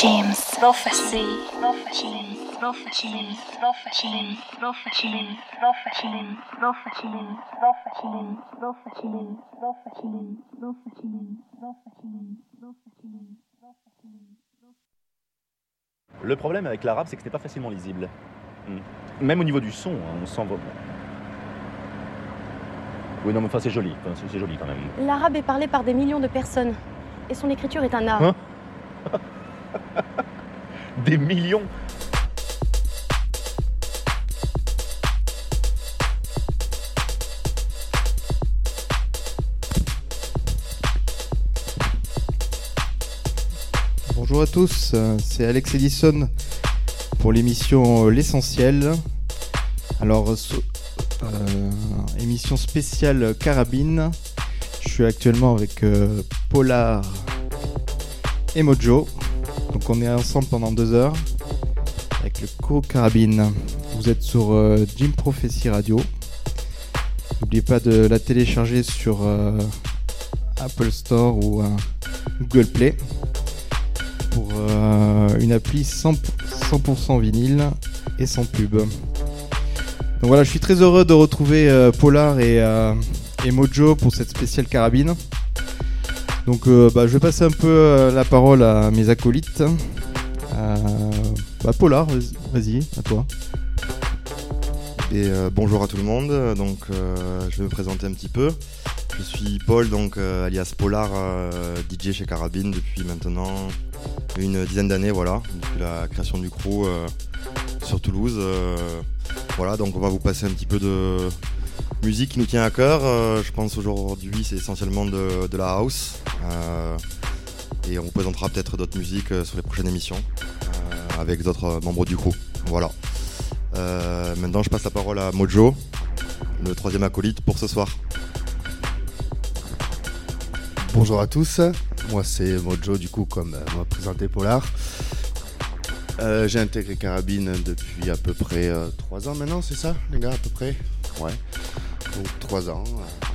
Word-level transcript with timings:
James. 0.00 0.56
Prophecy. 0.58 1.26
Prophecy. 1.60 2.38
Prophecy. 2.58 3.36
Prophecy. 3.60 4.38
Prophecy. 4.58 6.08
Prophecy. 6.58 6.88
Prophecy. 8.58 9.08
Prophecy. 10.58 10.96
Prophecy. 11.60 13.12
Prophecy. 13.60 14.08
Le 16.22 16.36
problème 16.36 16.66
avec 16.66 16.82
l'arabe, 16.84 17.06
c'est 17.06 17.16
que 17.16 17.22
c'était 17.22 17.30
pas 17.30 17.38
facilement 17.38 17.68
lisible. 17.68 18.08
Hmm. 18.66 18.78
Même 19.20 19.40
au 19.40 19.44
niveau 19.44 19.60
du 19.60 19.70
son, 19.70 19.90
hein, 19.92 20.18
on 20.22 20.24
sent. 20.24 20.46
Oui, 23.26 23.34
non, 23.34 23.40
mais 23.42 23.46
enfin, 23.48 23.60
c'est 23.60 23.68
joli. 23.68 23.94
Enfin, 24.00 24.14
c'est- 24.14 24.28
c'est 24.28 24.38
joli 24.38 24.56
quand 24.56 24.64
même. 24.66 24.78
L'arabe 25.06 25.36
est 25.36 25.42
parlé 25.42 25.66
par 25.66 25.84
des 25.84 25.92
millions 25.92 26.20
de 26.20 26.28
personnes. 26.28 26.72
Et 27.28 27.34
son 27.34 27.50
écriture 27.50 27.84
est 27.84 27.94
un 27.94 28.08
art. 28.08 28.22
Hein 28.22 28.34
Des 31.04 31.18
millions 31.18 31.62
Bonjour 44.16 44.42
à 44.42 44.46
tous, 44.46 44.94
c'est 45.18 45.44
Alex 45.44 45.74
Edison 45.74 46.28
pour 47.18 47.32
l'émission 47.32 48.08
L'Essentiel. 48.08 48.92
Alors, 50.00 50.30
euh, 50.30 50.36
euh, 51.24 51.70
émission 52.18 52.56
spéciale 52.56 53.34
Carabine. 53.38 54.10
Je 54.80 54.88
suis 54.88 55.04
actuellement 55.04 55.54
avec 55.54 55.82
euh, 55.82 56.22
Polar 56.48 57.02
et 58.56 58.62
Mojo. 58.62 59.06
On 59.92 60.00
est 60.02 60.08
ensemble 60.08 60.46
pendant 60.46 60.70
deux 60.70 60.92
heures 60.92 61.14
avec 62.20 62.40
le 62.40 62.48
co-carabine. 62.62 63.52
Vous 63.96 64.08
êtes 64.08 64.22
sur 64.22 64.52
euh, 64.52 64.86
Jim 64.96 65.10
Prophecy 65.16 65.68
Radio. 65.68 66.00
N'oubliez 67.40 67.62
pas 67.62 67.80
de 67.80 68.06
la 68.06 68.20
télécharger 68.20 68.84
sur 68.84 69.22
euh, 69.22 69.58
Apple 70.60 70.92
Store 70.92 71.44
ou 71.44 71.60
euh, 71.60 71.66
Google 72.40 72.66
Play 72.66 72.96
pour 74.30 74.48
euh, 74.54 75.36
une 75.40 75.50
appli 75.50 75.82
100%, 75.82 76.18
100% 76.70 77.20
vinyle 77.20 77.64
et 78.20 78.26
sans 78.26 78.44
pub. 78.44 78.76
Donc 78.76 78.86
voilà, 80.22 80.44
je 80.44 80.50
suis 80.50 80.60
très 80.60 80.82
heureux 80.82 81.04
de 81.04 81.14
retrouver 81.14 81.90
Polar 81.98 82.38
et, 82.38 82.58
et 83.44 83.50
Mojo 83.50 83.96
pour 83.96 84.14
cette 84.14 84.30
spéciale 84.30 84.66
carabine. 84.66 85.16
Donc 86.50 86.66
euh, 86.66 86.90
bah, 86.92 87.06
je 87.06 87.12
vais 87.12 87.20
passer 87.20 87.44
un 87.44 87.50
peu 87.52 87.68
euh, 87.68 88.10
la 88.10 88.24
parole 88.24 88.64
à 88.64 88.90
mes 88.90 89.08
acolytes. 89.08 89.60
Euh, 89.60 90.76
bah, 91.62 91.70
Polar, 91.72 92.06
vas- 92.06 92.14
vas-y, 92.52 92.80
à 92.98 93.02
toi. 93.02 93.24
Bonjour 95.52 95.84
à 95.84 95.86
tout 95.86 95.96
le 95.96 96.02
monde, 96.02 96.56
donc 96.56 96.78
je 96.88 97.56
vais 97.56 97.62
me 97.62 97.68
présenter 97.68 98.06
un 98.08 98.12
petit 98.12 98.28
peu. 98.28 98.50
Je 99.16 99.22
suis 99.22 99.60
Paul, 99.64 99.88
donc 99.90 100.18
alias 100.18 100.72
Polar, 100.76 101.08
DJ 101.88 102.10
chez 102.10 102.26
Carabine 102.26 102.72
depuis 102.72 103.04
maintenant 103.04 103.68
une 104.36 104.64
dizaine 104.64 104.88
d'années, 104.88 105.12
voilà, 105.12 105.42
depuis 105.54 105.78
la 105.78 106.08
création 106.08 106.38
du 106.38 106.50
crew 106.50 106.84
sur 107.84 108.00
Toulouse. 108.00 108.40
voilà, 109.56 109.76
donc 109.76 109.94
on 109.94 110.00
va 110.00 110.08
vous 110.08 110.18
passer 110.18 110.46
un 110.46 110.50
petit 110.50 110.66
peu 110.66 110.80
de 110.80 111.28
musique 112.02 112.30
qui 112.30 112.38
nous 112.38 112.46
tient 112.46 112.62
à 112.62 112.70
cœur. 112.70 113.04
Euh, 113.04 113.42
je 113.42 113.52
pense 113.52 113.76
aujourd'hui 113.76 114.44
c'est 114.44 114.56
essentiellement 114.56 115.04
de, 115.04 115.56
la 115.56 115.70
house. 115.70 116.18
euh, 116.44 116.96
et 117.88 117.98
on 117.98 118.02
vous 118.02 118.10
présentera 118.10 118.48
peut-être 118.48 118.76
d'autres 118.76 118.98
musiques 118.98 119.32
euh, 119.32 119.44
sur 119.44 119.56
les 119.56 119.62
prochaines 119.62 119.88
émissions 119.88 120.22
avec 121.18 121.42
d'autres 121.42 121.80
membres 121.82 122.06
du 122.06 122.16
crew. 122.16 122.34
Voilà. 122.66 122.90
Maintenant, 124.38 124.62
je 124.62 124.70
passe 124.70 124.84
la 124.84 124.90
parole 124.90 125.18
à 125.18 125.32
Mojo, 125.32 125.74
le 126.64 126.74
troisième 126.74 127.02
acolyte 127.02 127.40
pour 127.42 127.58
ce 127.58 127.66
soir. 127.66 127.88
Bonjour 130.94 131.20
à 131.20 131.26
tous, 131.26 131.60
moi 132.10 132.24
c'est 132.24 132.58
Mojo 132.58 132.96
du 132.96 133.08
coup 133.08 133.26
comme 133.26 133.50
m'a 133.50 133.84
présenté 133.88 134.28
Polar. 134.28 134.64
J'ai 136.46 136.58
intégré 136.58 136.96
Carabine 136.96 137.52
depuis 137.64 138.10
à 138.10 138.16
peu 138.16 138.32
près 138.32 138.70
3 138.96 139.28
ans 139.28 139.34
maintenant, 139.34 139.60
c'est 139.60 139.76
ça 139.76 139.94
les 140.10 140.18
gars 140.20 140.32
à 140.32 140.38
peu 140.38 140.50
près? 140.50 140.76
Ouais, 141.20 141.32
donc 142.16 142.26
3 142.40 142.70
ans. 142.70 142.84
euh, 142.86 143.30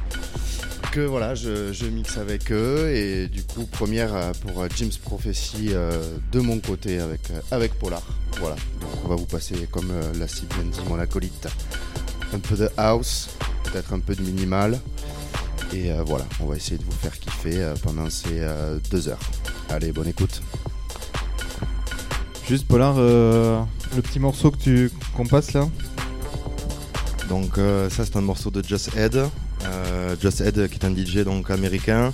que 0.91 1.01
voilà, 1.01 1.35
je, 1.35 1.85
mixe 1.87 2.17
avec 2.17 2.53
eux 2.53 2.89
et 2.89 3.27
du 3.27 3.43
coup 3.43 3.65
première 3.65 4.15
euh, 4.15 4.31
pour 4.41 4.61
euh, 4.61 4.69
Jim's 4.73 4.97
Prophecy 4.97 5.71
de 6.31 6.39
mon 6.39 6.59
côté 6.59 6.99
avec, 6.99 7.19
avec 7.51 7.73
Polar. 7.73 8.01
Voilà, 8.39 8.55
donc 8.79 8.91
on 9.03 9.07
va 9.09 9.15
vous 9.15 9.25
passer 9.25 9.67
comme 9.69 9.91
l'a 10.17 10.27
si 10.27 10.45
bien 10.45 10.63
dit 10.63 10.79
mon 10.87 10.97
acolyte, 10.97 11.47
un 12.33 12.39
peu 12.39 12.55
de 12.55 12.69
house, 12.77 13.29
peut-être 13.65 13.91
un 13.91 13.99
peu 13.99 14.15
de 14.15 14.21
minimal. 14.21 14.79
Et 15.73 15.91
voilà, 16.05 16.25
on 16.39 16.45
va 16.45 16.55
essayer 16.55 16.77
de 16.77 16.83
vous 16.83 16.91
faire 16.91 17.17
kiffer 17.19 17.73
pendant 17.83 18.09
ces 18.09 18.39
euh, 18.39 18.77
deux 18.89 19.09
heures. 19.09 19.19
Allez, 19.69 19.91
bonne 19.91 20.07
écoute. 20.07 20.41
Juste 22.47 22.67
Polar, 22.67 22.95
le 22.95 24.01
petit 24.01 24.19
morceau 24.19 24.51
que 24.51 24.57
tu 24.57 24.91
qu'on 25.15 25.25
passe 25.25 25.51
là. 25.51 25.67
Donc 27.29 27.57
euh, 27.57 27.89
ça 27.89 28.05
c'est 28.05 28.15
un 28.17 28.21
morceau 28.21 28.51
de 28.51 28.63
Just 28.63 28.95
Ed. 28.95 29.23
Just 30.21 30.41
Ed 30.41 30.69
qui 30.69 30.79
est 30.79 30.85
un 30.85 30.95
DJ 30.95 31.19
donc 31.19 31.49
américain 31.49 32.13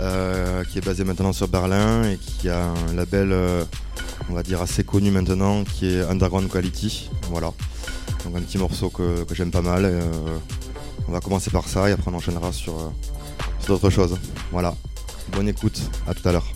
euh, 0.00 0.62
qui 0.64 0.78
est 0.78 0.84
basé 0.84 1.04
maintenant 1.04 1.32
sur 1.32 1.48
Berlin 1.48 2.04
et 2.04 2.18
qui 2.18 2.48
a 2.48 2.66
un 2.66 2.94
label 2.94 3.32
euh, 3.32 3.64
on 4.28 4.34
va 4.34 4.42
dire 4.42 4.60
assez 4.60 4.84
connu 4.84 5.10
maintenant 5.10 5.64
qui 5.64 5.86
est 5.86 6.02
Underground 6.02 6.50
Quality. 6.50 7.10
Voilà. 7.30 7.52
Donc 8.24 8.36
un 8.36 8.40
petit 8.40 8.58
morceau 8.58 8.90
que, 8.90 9.24
j'aime 9.32 9.50
pas 9.50 9.62
mal. 9.62 9.90
on 11.08 11.12
va 11.12 11.20
commencer 11.20 11.50
par 11.50 11.68
ça 11.68 11.88
et 11.88 11.92
après 11.92 12.10
on 12.10 12.14
enchaînera 12.14 12.52
sur, 12.52 12.92
sur 13.60 13.74
d'autres 13.74 13.90
choses. 13.90 14.18
Voilà. 14.52 14.74
Bonne 15.32 15.48
écoute, 15.48 15.80
à 16.06 16.14
tout 16.14 16.28
à 16.28 16.32
l'heure. 16.32 16.55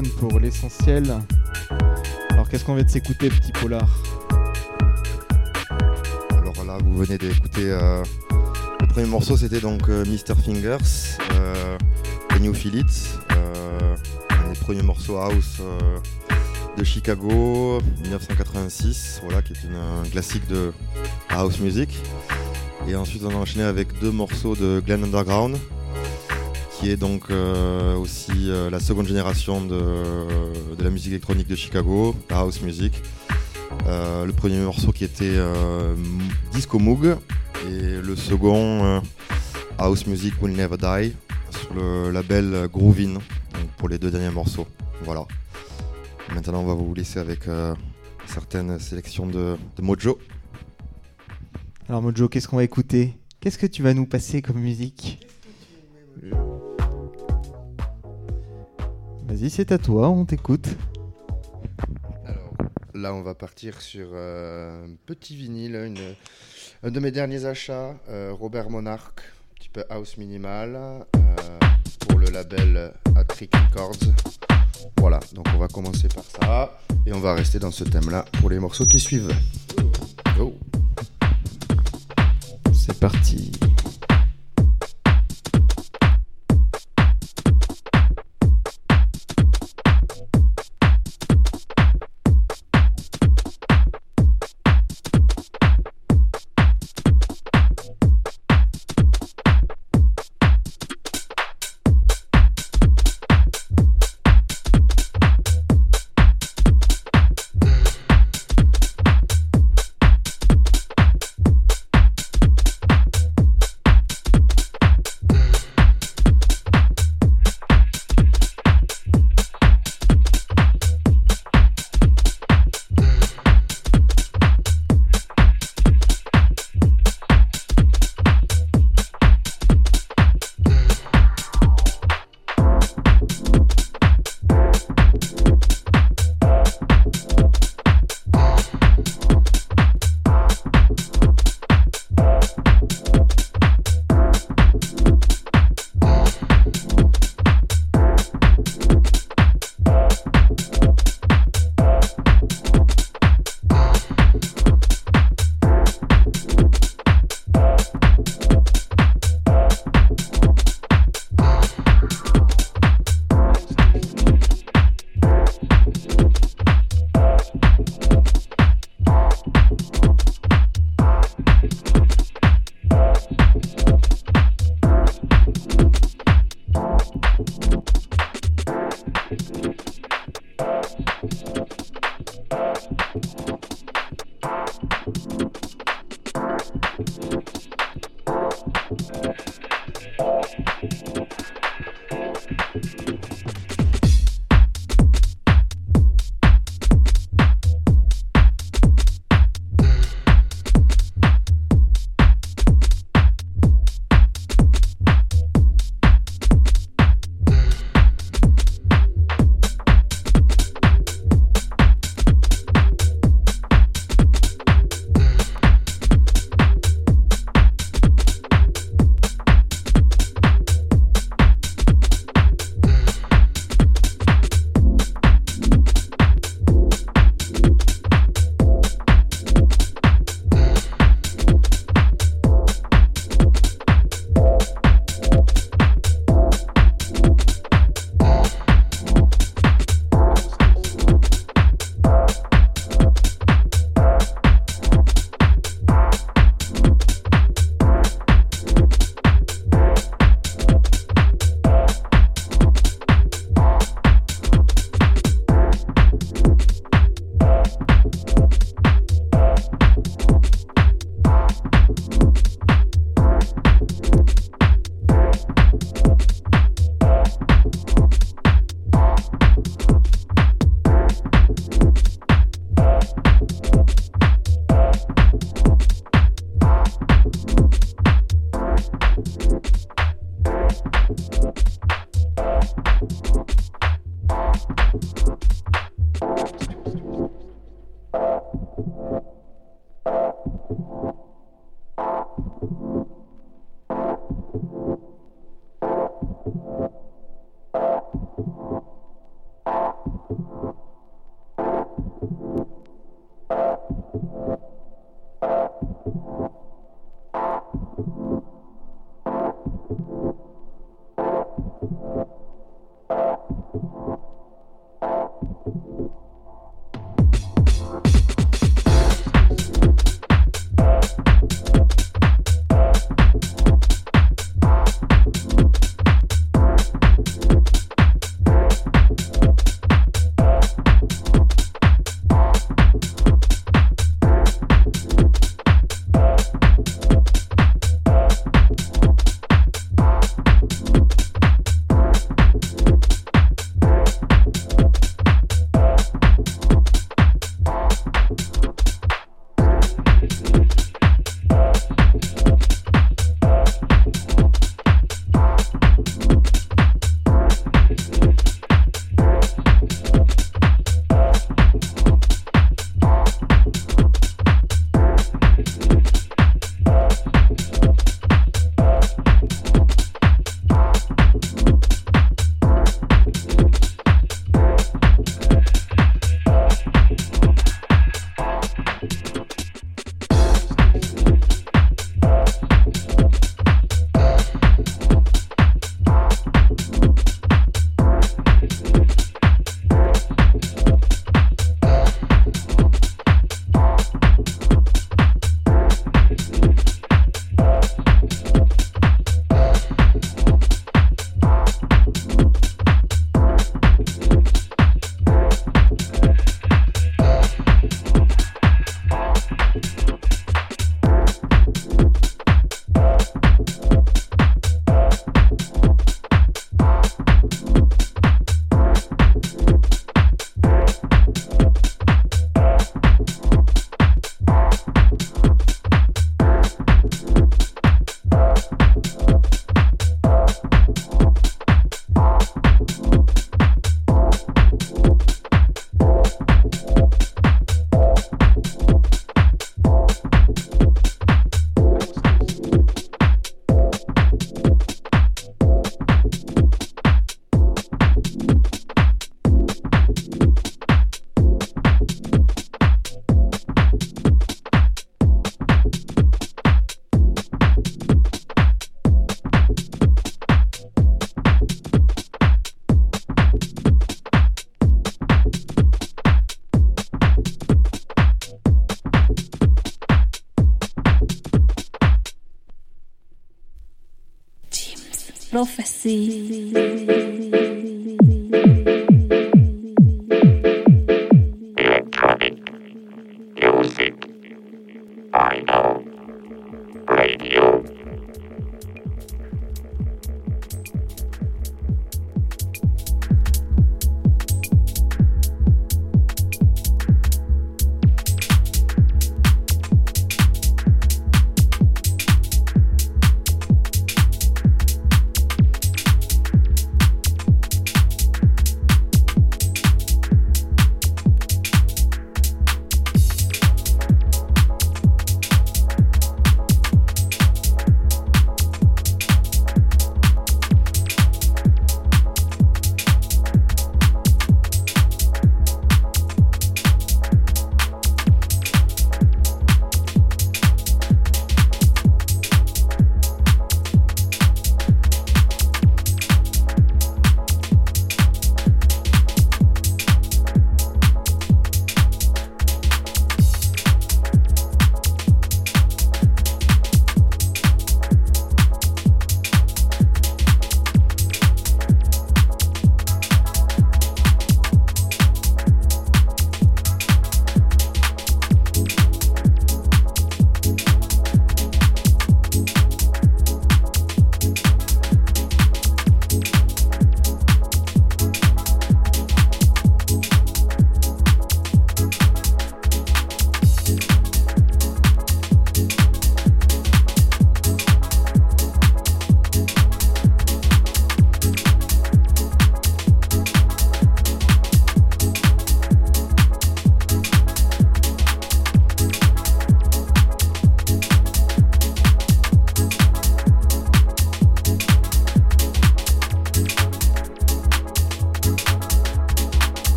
Pour 0.00 0.40
l'essentiel. 0.40 1.04
Alors 2.30 2.48
qu'est-ce 2.48 2.64
qu'on 2.64 2.74
vient 2.74 2.84
de 2.84 2.88
s'écouter, 2.88 3.28
petit 3.28 3.52
polar 3.52 3.86
Alors 6.30 6.64
là, 6.64 6.78
vous 6.82 6.96
venez 6.96 7.18
d'écouter 7.18 7.70
euh, 7.70 8.02
le 8.80 8.86
premier 8.86 9.06
morceau, 9.06 9.36
c'était 9.36 9.60
donc 9.60 9.90
euh, 9.90 10.02
Mr. 10.06 10.34
Fingers, 10.42 11.18
euh, 11.34 11.76
Feel 12.54 12.76
It, 12.76 13.18
euh, 13.32 13.94
un 14.30 14.52
des 14.52 14.58
premiers 14.58 14.82
morceaux 14.82 15.18
house 15.18 15.60
de 16.78 16.84
Chicago, 16.84 17.78
1986, 18.02 19.20
voilà, 19.24 19.42
qui 19.42 19.52
est 19.52 19.62
une, 19.62 19.76
un 19.76 20.08
classique 20.08 20.46
de 20.48 20.72
house 21.28 21.60
music. 21.60 21.98
Et 22.88 22.96
ensuite, 22.96 23.24
on 23.26 23.30
a 23.30 23.34
enchaîné 23.34 23.64
avec 23.64 23.88
deux 24.00 24.10
morceaux 24.10 24.56
de 24.56 24.80
Glen 24.80 25.04
Underground, 25.04 25.58
qui 26.82 26.90
est 26.90 26.96
donc 26.96 27.30
euh, 27.30 27.94
aussi 27.96 28.50
euh, 28.50 28.68
la 28.68 28.80
seconde 28.80 29.06
génération 29.06 29.64
de, 29.64 29.78
la 30.82 30.90
musique 30.90 31.12
électronique 31.12 31.46
de 31.46 31.54
Chicago, 31.54 32.16
la 32.28 32.38
house 32.38 32.60
music. 32.60 33.00
Euh, 33.86 34.26
le 34.26 34.32
premier 34.32 34.58
morceau 34.58 34.90
qui 34.90 35.04
était 35.04 35.38
Disco 36.52 36.80
Moog 36.80 37.16
et 37.68 38.00
le 38.02 38.16
second 38.16 39.00
House 39.78 40.08
Music 40.08 40.34
Will 40.42 40.56
Never 40.56 40.76
Die 40.76 41.14
sur 41.56 41.72
le 41.72 42.10
label 42.10 42.68
Groovin 42.72 43.20
pour 43.76 43.88
les 43.88 43.98
deux 43.98 44.10
derniers 44.10 44.30
morceaux. 44.30 44.66
Voilà. 45.04 45.24
Maintenant 46.34 46.62
on 46.62 46.66
va 46.66 46.74
vous 46.74 46.92
laisser 46.94 47.20
avec 47.20 47.42
certaines 48.26 48.80
sélections 48.80 49.28
de 49.28 49.56
Mojo. 49.80 50.18
Alors 51.88 52.02
Mojo, 52.02 52.28
qu'est-ce 52.28 52.48
qu'on 52.48 52.56
va 52.56 52.64
écouter? 52.64 53.14
Qu'est-ce 53.38 53.58
que 53.58 53.66
tu 53.66 53.84
vas 53.84 53.94
nous 53.94 54.06
passer 54.06 54.42
comme 54.42 54.58
musique? 54.58 55.21
Vas-y, 59.42 59.50
c'est 59.50 59.72
à 59.72 59.78
toi, 59.78 60.08
on 60.08 60.24
t'écoute. 60.24 60.68
Alors, 62.24 62.52
là, 62.94 63.12
on 63.12 63.22
va 63.22 63.34
partir 63.34 63.80
sur 63.82 64.10
euh, 64.12 64.84
un 64.86 64.90
petit 65.04 65.34
vinyle, 65.34 65.74
une- 65.74 66.14
un 66.84 66.90
de 66.92 67.00
mes 67.00 67.10
derniers 67.10 67.44
achats, 67.44 67.96
euh, 68.08 68.32
Robert 68.32 68.70
Monarch, 68.70 69.18
un 69.18 69.54
petit 69.56 69.68
peu 69.68 69.82
house 69.90 70.16
minimal, 70.16 70.76
euh, 70.76 71.58
pour 72.06 72.20
le 72.20 72.26
label 72.30 72.92
Atric 73.16 73.52
Records. 73.56 73.96
Voilà, 74.98 75.18
donc 75.34 75.46
on 75.56 75.58
va 75.58 75.66
commencer 75.66 76.06
par 76.06 76.22
ça, 76.22 76.78
et 77.04 77.12
on 77.12 77.18
va 77.18 77.34
rester 77.34 77.58
dans 77.58 77.72
ce 77.72 77.82
thème-là 77.82 78.24
pour 78.40 78.48
les 78.48 78.60
morceaux 78.60 78.86
qui 78.86 79.00
suivent. 79.00 79.34
Oh. 80.38 80.54
C'est 82.72 82.96
parti. 83.00 83.50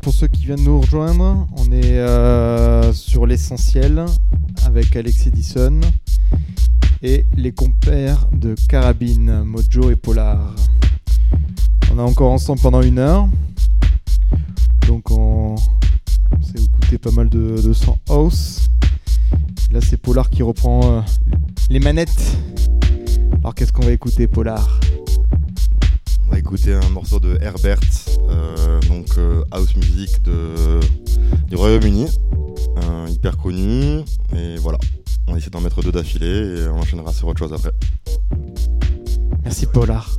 pour 0.00 0.12
ceux 0.12 0.26
qui 0.26 0.44
viennent 0.44 0.64
nous 0.64 0.80
rejoindre, 0.80 1.46
on 1.56 1.70
est 1.70 1.98
euh, 1.98 2.92
sur 2.92 3.26
l'essentiel 3.26 4.04
avec 4.64 4.94
Alex 4.96 5.26
Edison 5.26 5.80
et 7.02 7.26
les 7.36 7.52
compères 7.52 8.26
de 8.32 8.54
Carabine, 8.68 9.44
Mojo 9.44 9.90
et 9.90 9.96
Polar. 9.96 10.54
On 11.92 11.98
est 11.98 12.02
encore 12.02 12.32
ensemble 12.32 12.60
pendant 12.60 12.82
une 12.82 12.98
heure, 12.98 13.28
donc 14.86 15.10
on, 15.10 15.54
on 15.54 16.42
s'est 16.42 16.62
écouté 16.62 16.98
pas 16.98 17.12
mal 17.12 17.28
de, 17.28 17.60
de 17.62 17.72
son 17.72 17.96
house. 18.08 18.68
Là 19.70 19.80
c'est 19.80 19.96
Polar 19.96 20.28
qui 20.28 20.42
reprend 20.42 20.80
euh, 20.84 21.00
les 21.70 21.78
manettes. 21.78 22.36
Alors 23.40 23.54
qu'est-ce 23.54 23.72
qu'on 23.72 23.84
va 23.84 23.92
écouter 23.92 24.26
Polar? 24.26 24.80
On 26.26 26.32
va 26.32 26.38
écouter 26.38 26.74
un 26.74 26.88
morceau 26.90 27.20
de 27.20 27.38
Herbert, 27.40 27.80
donc 28.88 29.06
euh, 29.18 29.42
house 29.50 29.76
music 29.76 30.22
du 30.22 31.56
Royaume-Uni, 31.56 32.06
euh, 32.78 33.06
hyper 33.08 33.36
connu. 33.36 34.02
Et 34.36 34.56
voilà, 34.56 34.78
on 35.26 35.36
essaie 35.36 35.50
d'en 35.50 35.60
mettre 35.60 35.82
deux 35.82 35.92
d'affilée 35.92 36.62
et 36.64 36.68
on 36.68 36.78
enchaînera 36.78 37.12
sur 37.12 37.28
autre 37.28 37.38
chose 37.38 37.52
après. 37.52 37.72
Merci 39.44 39.66
Polar. 39.66 40.18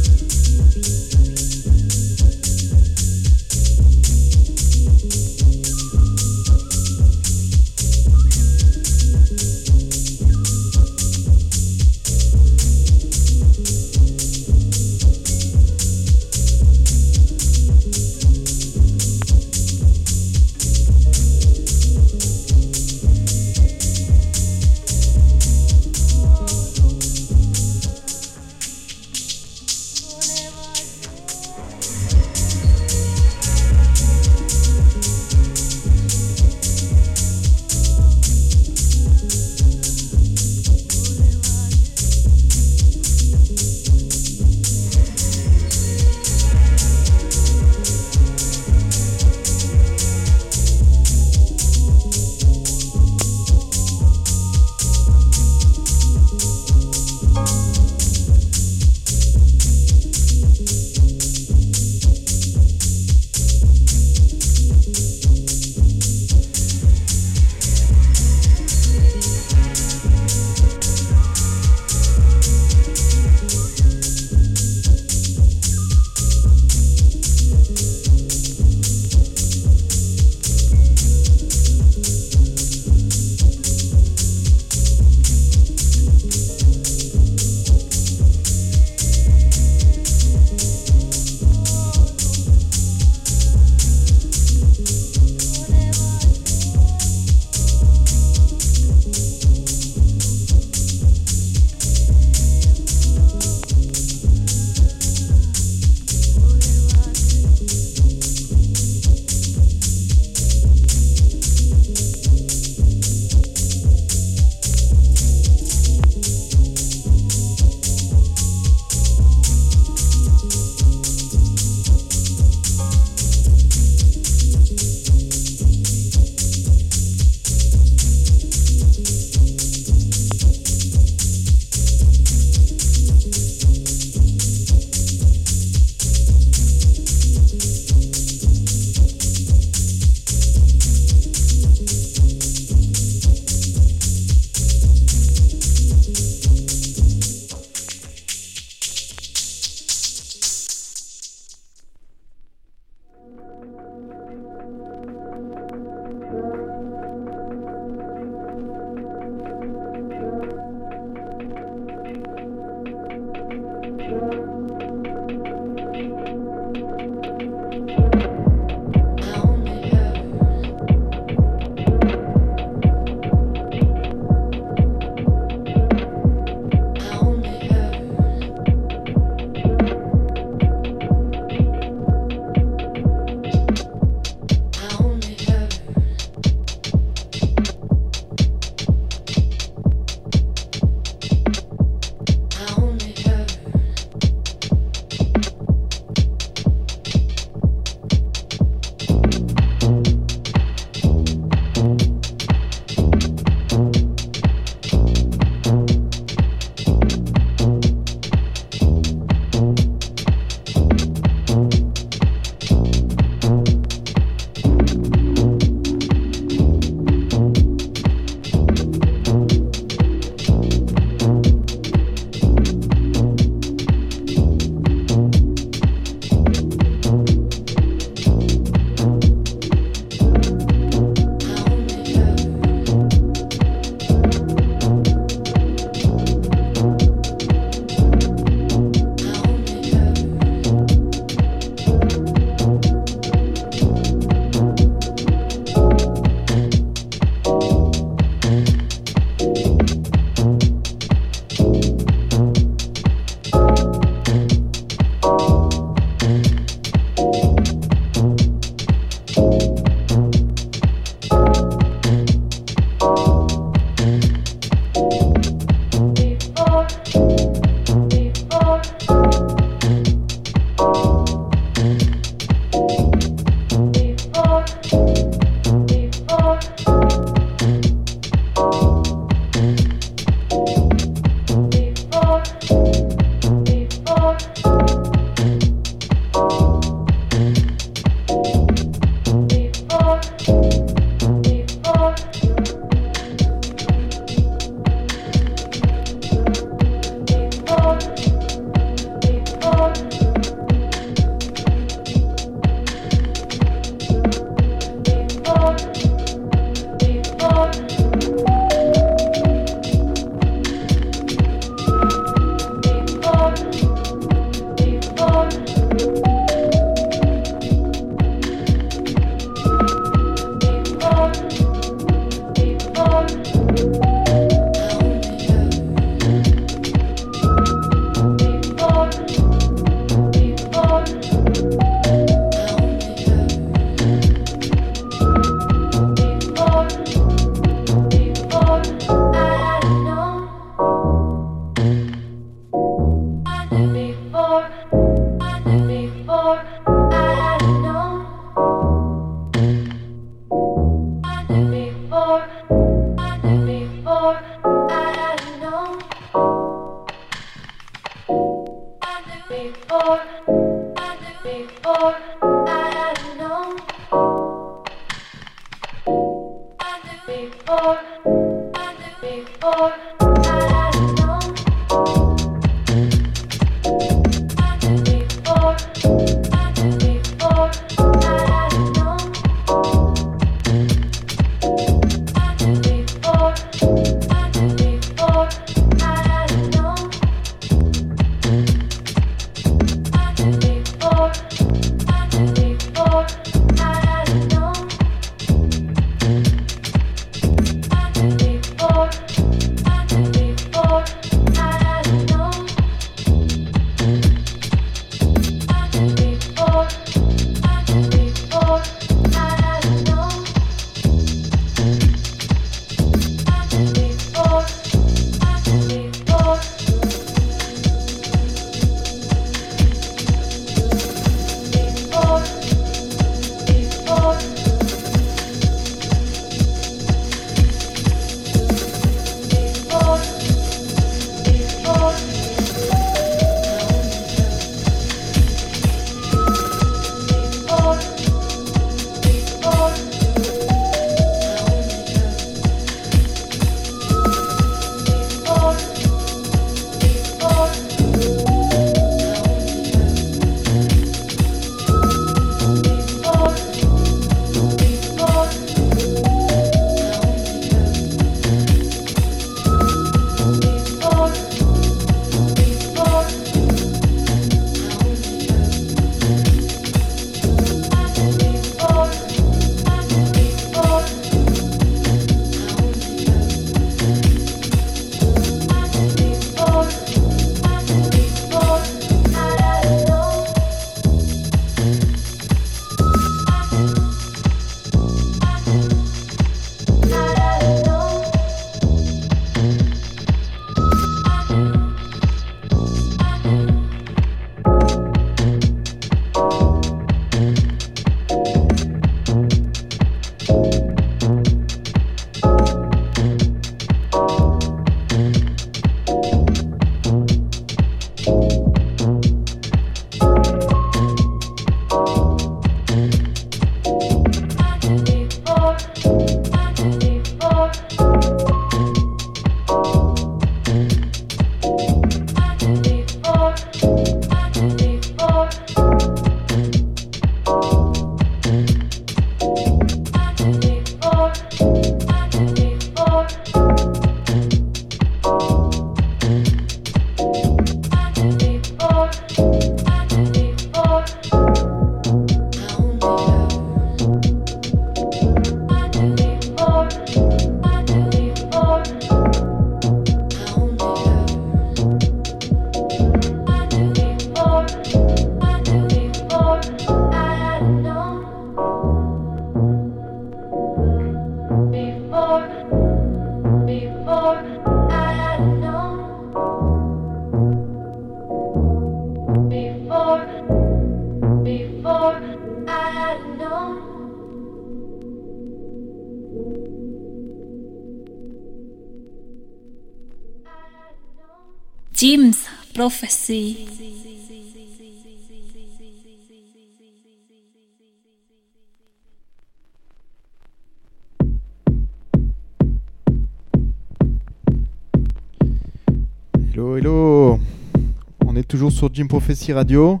Sur 598.82 598.92
Jim 598.92 599.06
Prophecy 599.06 599.52
Radio 599.52 600.00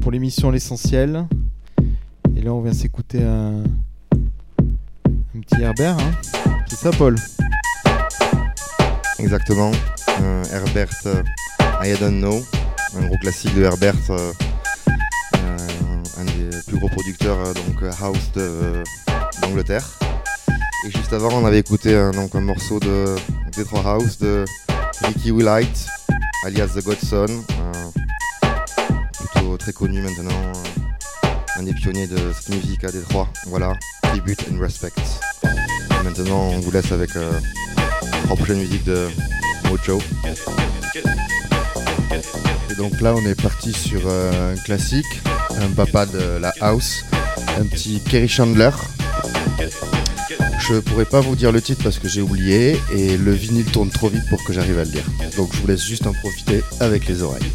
pour 0.00 0.10
l'émission 0.10 0.50
L'Essentiel. 0.50 1.24
Et 2.36 2.40
là, 2.40 2.52
on 2.52 2.60
vient 2.60 2.72
s'écouter 2.72 3.22
un, 3.22 3.62
petit 5.40 5.62
Herbert. 5.62 5.96
hein. 6.00 6.10
C'est 6.66 6.80
ça, 6.80 6.90
Paul? 6.90 7.14
Exactement. 9.20 9.70
Euh, 10.20 10.42
Herbert 10.52 10.90
euh, 11.06 11.22
I 11.84 11.96
Don't 12.00 12.18
Know, 12.18 12.42
un 12.96 13.06
gros 13.06 13.16
classique 13.18 13.54
de 13.54 13.62
Herbert, 13.62 13.94
euh, 14.10 14.32
euh, 15.36 16.02
un 16.18 16.24
des 16.24 16.56
plus 16.66 16.76
gros 16.76 16.88
producteurs 16.88 17.38
donc 17.54 17.84
house 18.00 18.32
d'Angleterre. 19.42 19.88
Et 20.88 20.90
juste 20.90 21.12
avant, 21.12 21.40
on 21.40 21.46
avait 21.46 21.60
écouté 21.60 21.94
donc, 22.12 22.34
un 22.34 22.40
morceau 22.40 22.80
de 22.80 23.14
Detroit 23.56 23.84
House 23.84 24.18
de 24.18 24.44
Ricky 25.04 25.30
Wright, 25.30 25.86
alias 26.44 26.68
The 26.74 26.84
Godson, 26.84 27.44
plutôt 29.12 29.56
très 29.56 29.72
connu 29.72 30.00
maintenant, 30.00 30.52
un 31.56 31.62
des 31.62 31.74
pionniers 31.74 32.06
de 32.06 32.16
cette 32.32 32.54
musique 32.54 32.84
à 32.84 32.92
Détroit. 32.92 33.28
Voilà, 33.46 33.72
Tribute 34.02 34.44
and 34.52 34.60
Respect. 34.60 34.92
Maintenant, 36.04 36.50
on 36.50 36.60
vous 36.60 36.70
laisse 36.70 36.92
avec 36.92 37.16
euh, 37.16 37.32
la 38.28 38.36
prochaine 38.36 38.58
musique 38.58 38.84
de 38.84 39.08
Mojo. 39.68 40.00
Et 42.70 42.74
donc 42.76 43.00
là, 43.00 43.14
on 43.14 43.24
est 43.26 43.40
parti 43.40 43.72
sur 43.72 44.02
euh, 44.06 44.54
un 44.54 44.56
classique, 44.62 45.22
un 45.60 45.70
papa 45.70 46.06
de 46.06 46.38
la 46.40 46.52
house, 46.60 47.04
un 47.58 47.64
petit 47.64 48.00
Kerry 48.00 48.28
Chandler. 48.28 48.70
Je 50.68 50.80
pourrais 50.80 51.06
pas 51.06 51.20
vous 51.22 51.34
dire 51.34 51.50
le 51.50 51.62
titre 51.62 51.82
parce 51.82 51.98
que 51.98 52.08
j'ai 52.08 52.20
oublié 52.20 52.76
et 52.92 53.16
le 53.16 53.32
vinyle 53.32 53.64
tourne 53.64 53.88
trop 53.88 54.08
vite 54.08 54.28
pour 54.28 54.44
que 54.44 54.52
j'arrive 54.52 54.78
à 54.78 54.84
le 54.84 54.90
dire. 54.90 55.04
Donc 55.36 55.48
je 55.54 55.60
vous 55.60 55.66
laisse 55.66 55.82
juste 55.82 56.06
en 56.06 56.12
profiter 56.12 56.62
avec 56.78 57.08
les 57.08 57.22
oreilles. 57.22 57.50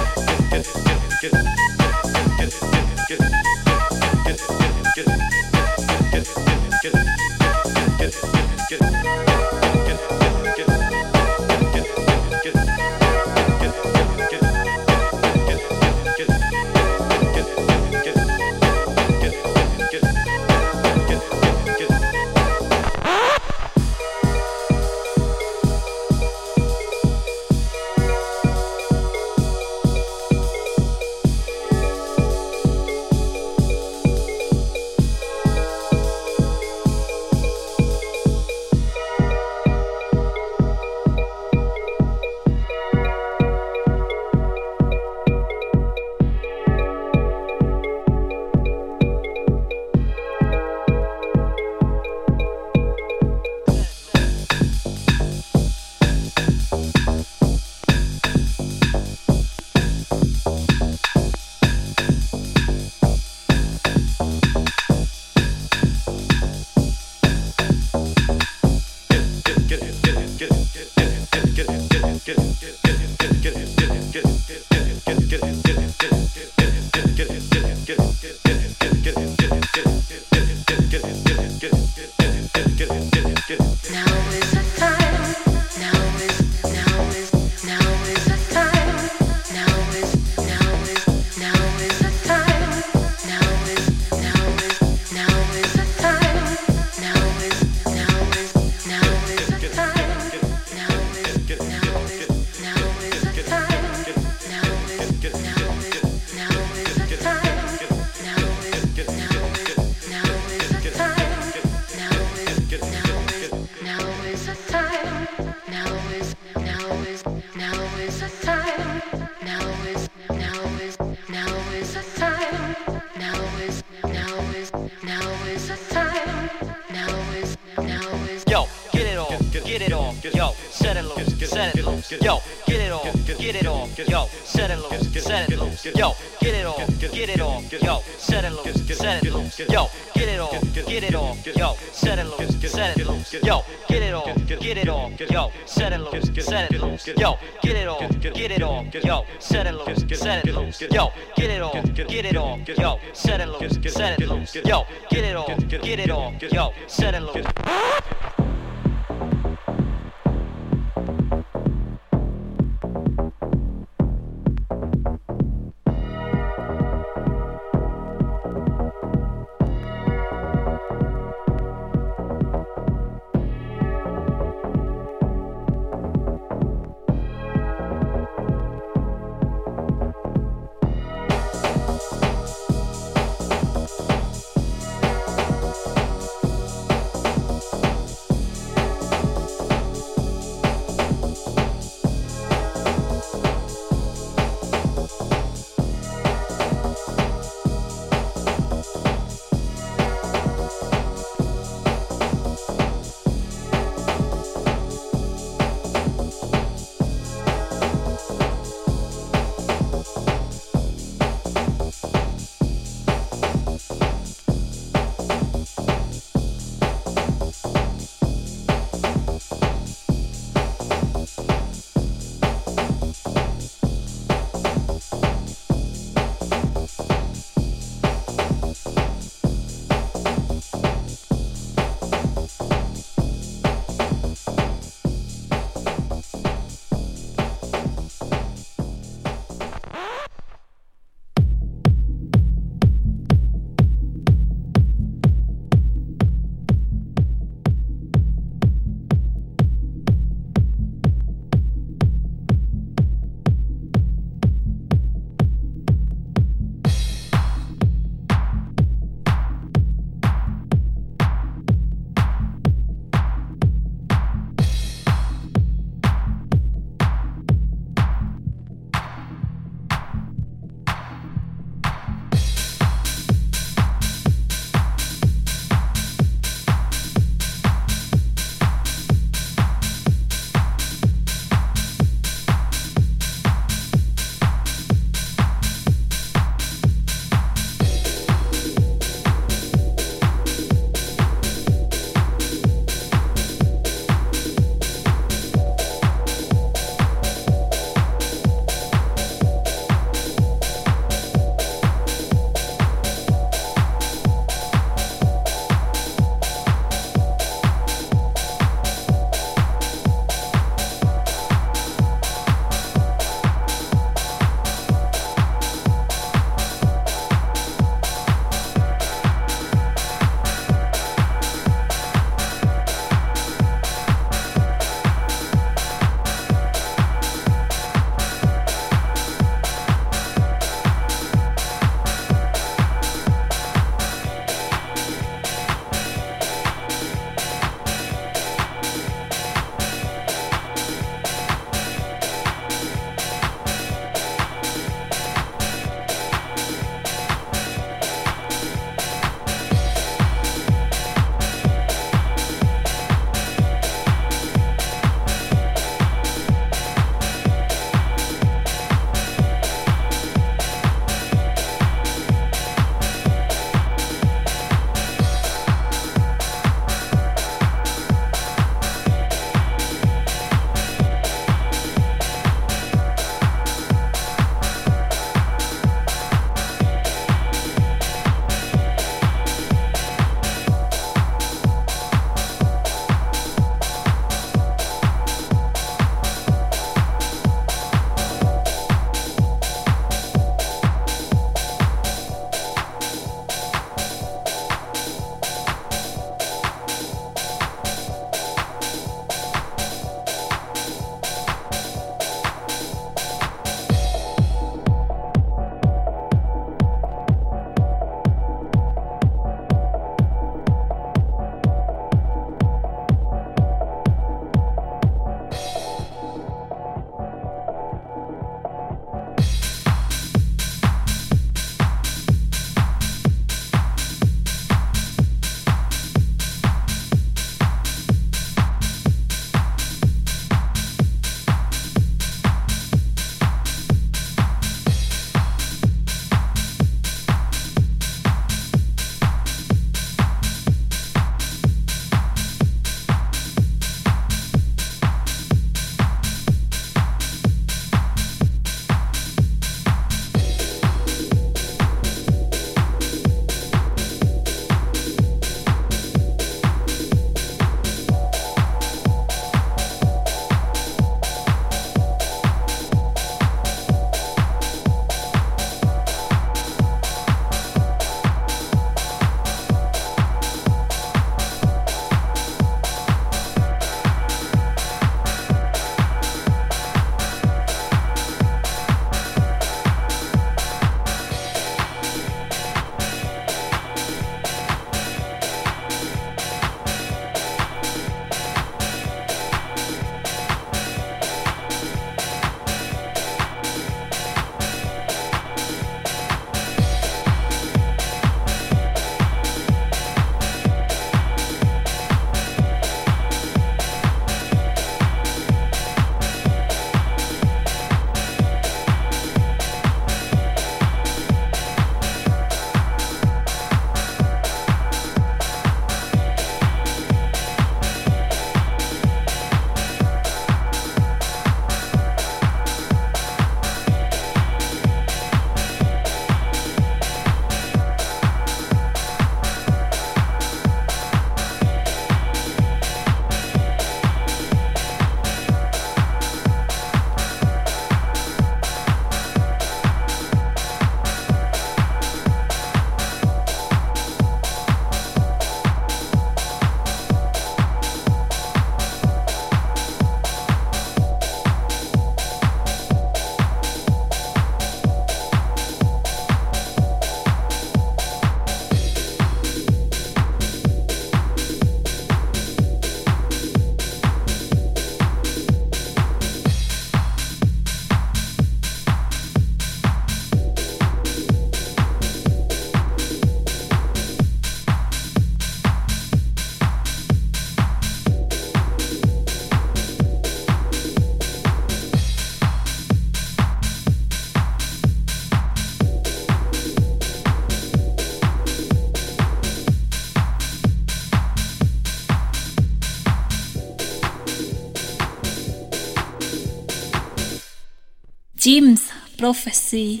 Prophecy. 599.18 600.00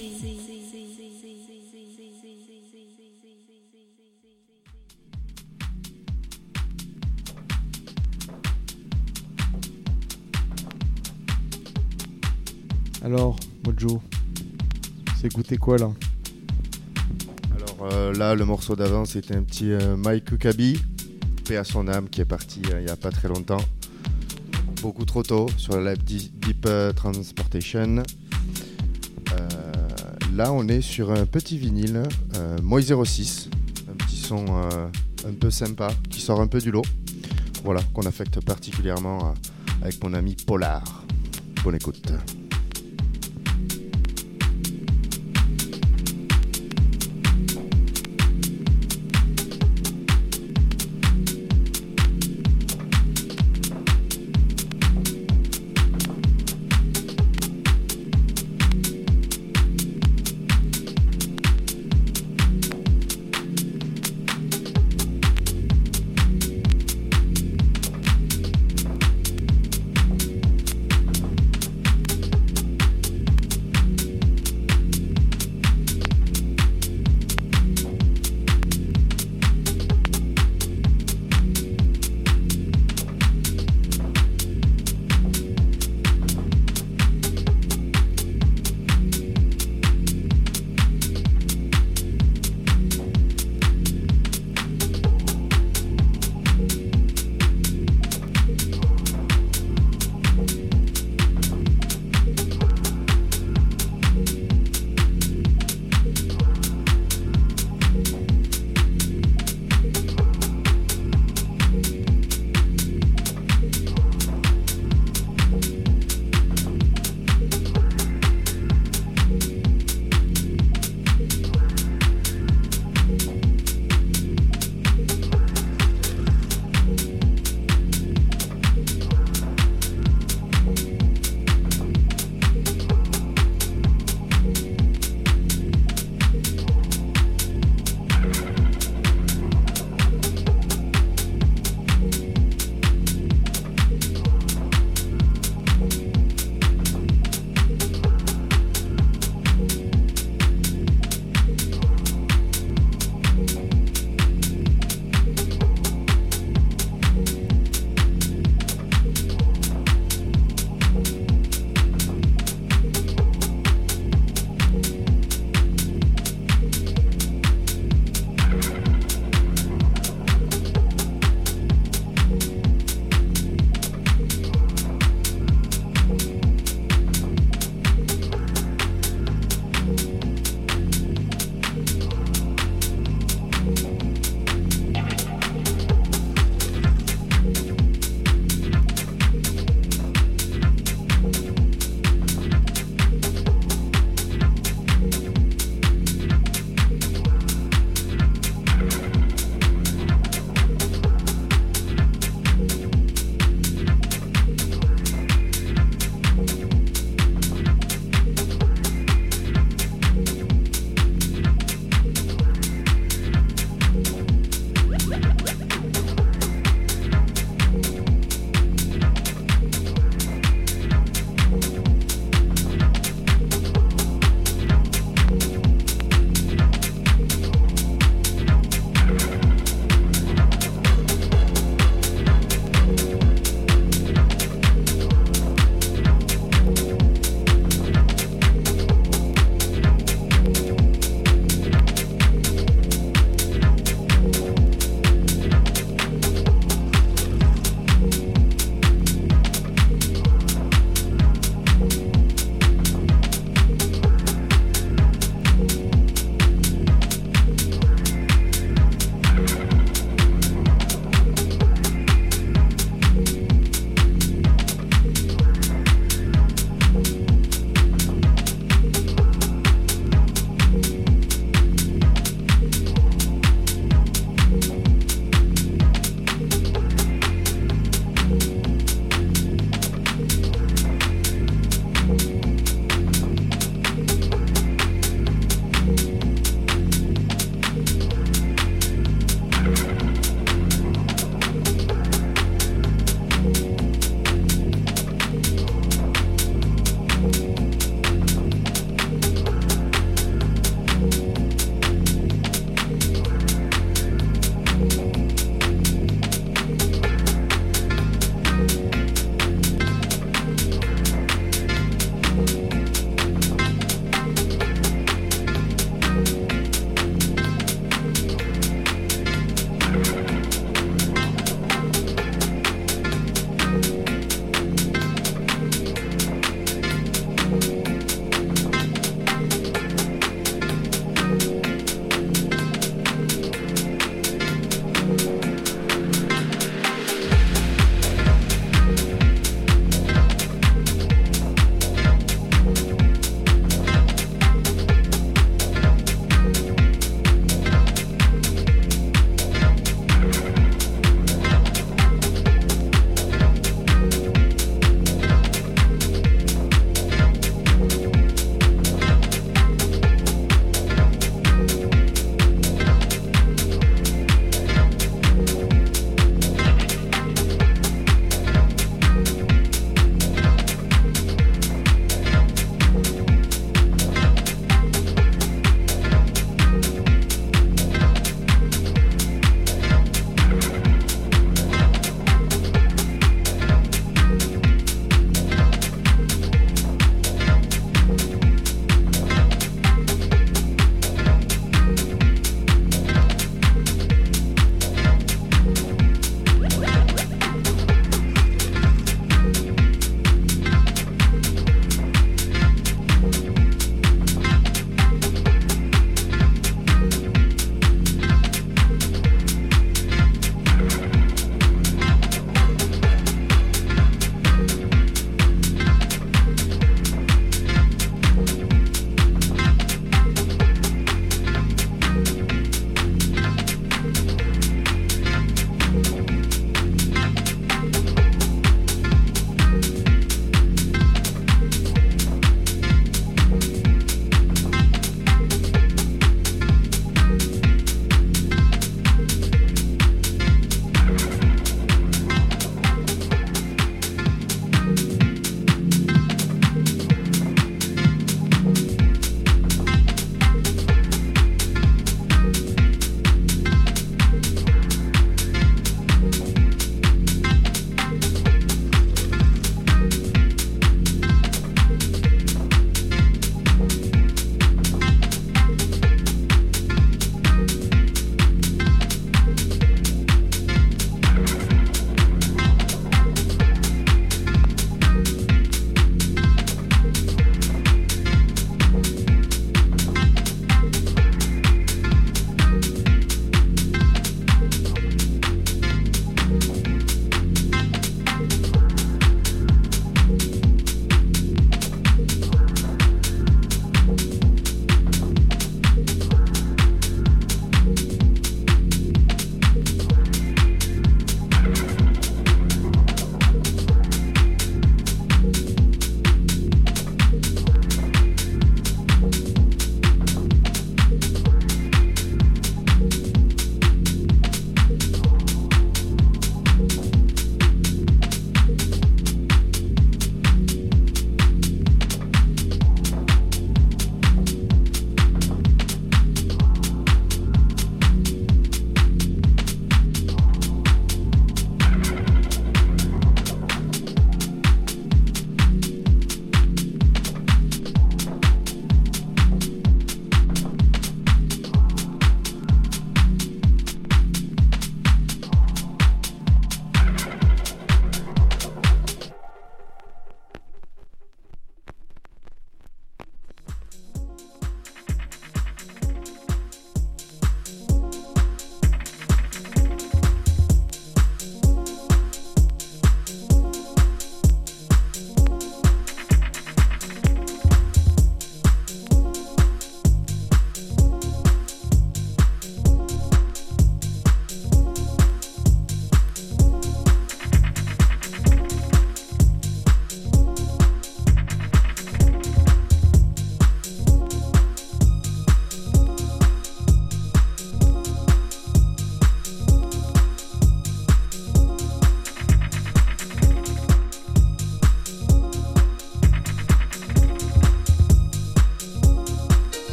Alors, 13.02 13.36
Mojo, 13.66 14.00
c'est 15.20 15.32
goûté 15.32 15.56
quoi 15.56 15.78
là? 15.78 15.90
Alors 17.56 17.92
euh, 17.92 18.12
là, 18.12 18.36
le 18.36 18.44
morceau 18.44 18.76
d'avant, 18.76 19.04
c'était 19.04 19.34
un 19.34 19.42
petit 19.42 19.72
euh, 19.72 19.96
Mike 19.96 20.26
Kukabi, 20.26 20.80
paix 21.44 21.56
à 21.56 21.64
son 21.64 21.88
âme, 21.88 22.08
qui 22.08 22.20
est 22.20 22.24
parti 22.24 22.62
euh, 22.72 22.80
il 22.80 22.84
n'y 22.84 22.90
a 22.90 22.96
pas 22.96 23.10
très 23.10 23.26
longtemps. 23.26 23.64
Beaucoup 24.80 25.04
trop 25.04 25.24
tôt 25.24 25.48
sur 25.56 25.80
la 25.80 25.96
Deep 25.96 26.66
euh, 26.66 26.92
Transportation. 26.92 28.04
Là, 30.34 30.52
on 30.52 30.66
est 30.66 30.80
sur 30.80 31.12
un 31.12 31.26
petit 31.26 31.58
vinyle, 31.58 32.02
euh, 32.34 32.56
Moi 32.60 32.80
06, 32.82 33.50
un 33.88 33.94
petit 33.94 34.16
son 34.16 34.44
euh, 34.48 34.88
un 35.28 35.32
peu 35.32 35.48
sympa, 35.48 35.92
qui 36.10 36.20
sort 36.20 36.40
un 36.40 36.48
peu 36.48 36.58
du 36.58 36.72
lot. 36.72 36.82
Voilà, 37.62 37.80
qu'on 37.92 38.02
affecte 38.02 38.44
particulièrement 38.44 39.28
euh, 39.28 39.82
avec 39.82 40.02
mon 40.02 40.12
ami 40.12 40.34
Polar. 40.34 41.04
Bonne 41.62 41.76
écoute. 41.76 42.12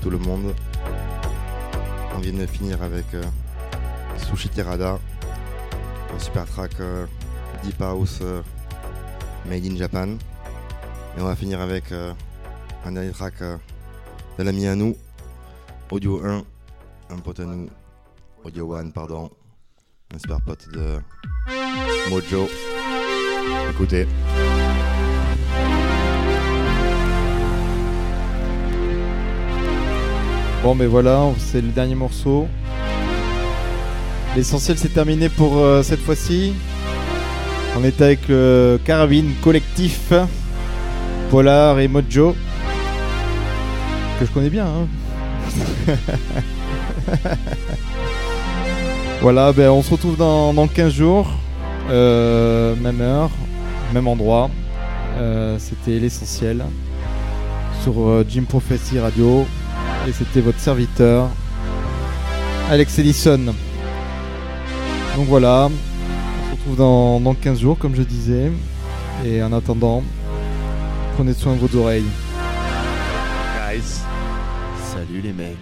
Tout 0.00 0.10
le 0.10 0.18
monde. 0.18 0.54
On 2.14 2.18
vient 2.18 2.34
de 2.34 2.46
finir 2.46 2.82
avec 2.82 3.14
euh, 3.14 3.22
Sushi 4.18 4.50
Terada, 4.50 4.98
un 6.14 6.18
super 6.18 6.44
track 6.44 6.72
euh, 6.80 7.06
Deep 7.62 7.80
House 7.80 8.18
euh, 8.20 8.42
Made 9.46 9.64
in 9.64 9.76
Japan. 9.76 10.08
Et 11.16 11.20
on 11.20 11.24
va 11.24 11.34
finir 11.34 11.60
avec 11.60 11.92
un 11.92 12.92
dernier 12.92 13.10
track 13.10 13.40
de 13.40 14.42
l'ami 14.42 14.66
à 14.68 14.76
Audio 15.90 16.24
1, 16.24 16.44
un 17.10 17.18
pote 17.18 17.40
à 17.40 17.44
Audio 18.44 18.74
1, 18.74 18.90
pardon, 18.90 19.30
un 20.14 20.18
super 20.18 20.40
pote 20.42 20.68
de 20.68 21.00
Mojo. 22.10 22.48
Écoutez. 23.70 24.06
Bon, 30.62 30.74
mais 30.74 30.86
voilà, 30.86 31.22
c'est 31.38 31.60
le 31.62 31.68
dernier 31.68 31.94
morceau. 31.94 32.46
L'essentiel 34.36 34.76
c'est 34.78 34.92
terminé 34.92 35.28
pour 35.28 35.56
euh, 35.58 35.82
cette 35.82 36.00
fois-ci. 36.00 36.52
On 37.78 37.84
est 37.84 38.00
avec 38.02 38.28
le 38.28 38.78
Carabine 38.84 39.32
collectif, 39.42 40.12
Polar 41.30 41.78
et 41.80 41.88
Mojo, 41.88 42.34
que 44.18 44.26
je 44.26 44.30
connais 44.30 44.50
bien. 44.50 44.66
hein. 44.66 44.86
voilà, 49.22 49.52
ben, 49.52 49.70
on 49.70 49.82
se 49.82 49.90
retrouve 49.92 50.16
dans, 50.16 50.52
dans 50.52 50.66
15 50.68 50.92
jours, 50.92 51.28
euh, 51.90 52.74
même 52.76 53.00
heure, 53.00 53.30
même 53.94 54.06
endroit. 54.08 54.50
Euh, 55.18 55.56
C'était 55.58 55.98
l'essentiel 55.98 56.64
sur 57.82 57.94
Jim 58.28 58.44
Prophecy 58.48 58.98
Radio. 58.98 59.46
Et 60.08 60.12
c'était 60.12 60.40
votre 60.40 60.58
serviteur, 60.58 61.28
Alex 62.70 62.98
Ellison. 62.98 63.54
Donc 65.16 65.26
voilà, 65.26 65.68
on 65.68 66.46
se 66.46 66.50
retrouve 66.52 66.76
dans, 66.76 67.20
dans 67.20 67.34
15 67.34 67.60
jours, 67.60 67.78
comme 67.78 67.94
je 67.94 68.02
disais. 68.02 68.50
Et 69.24 69.42
en 69.42 69.52
attendant, 69.52 70.02
prenez 71.14 71.34
soin 71.34 71.54
de 71.54 71.60
vos 71.60 71.78
oreilles. 71.78 72.04
Guys. 73.70 74.00
Salut 74.92 75.20
les 75.20 75.32
mecs. 75.32 75.56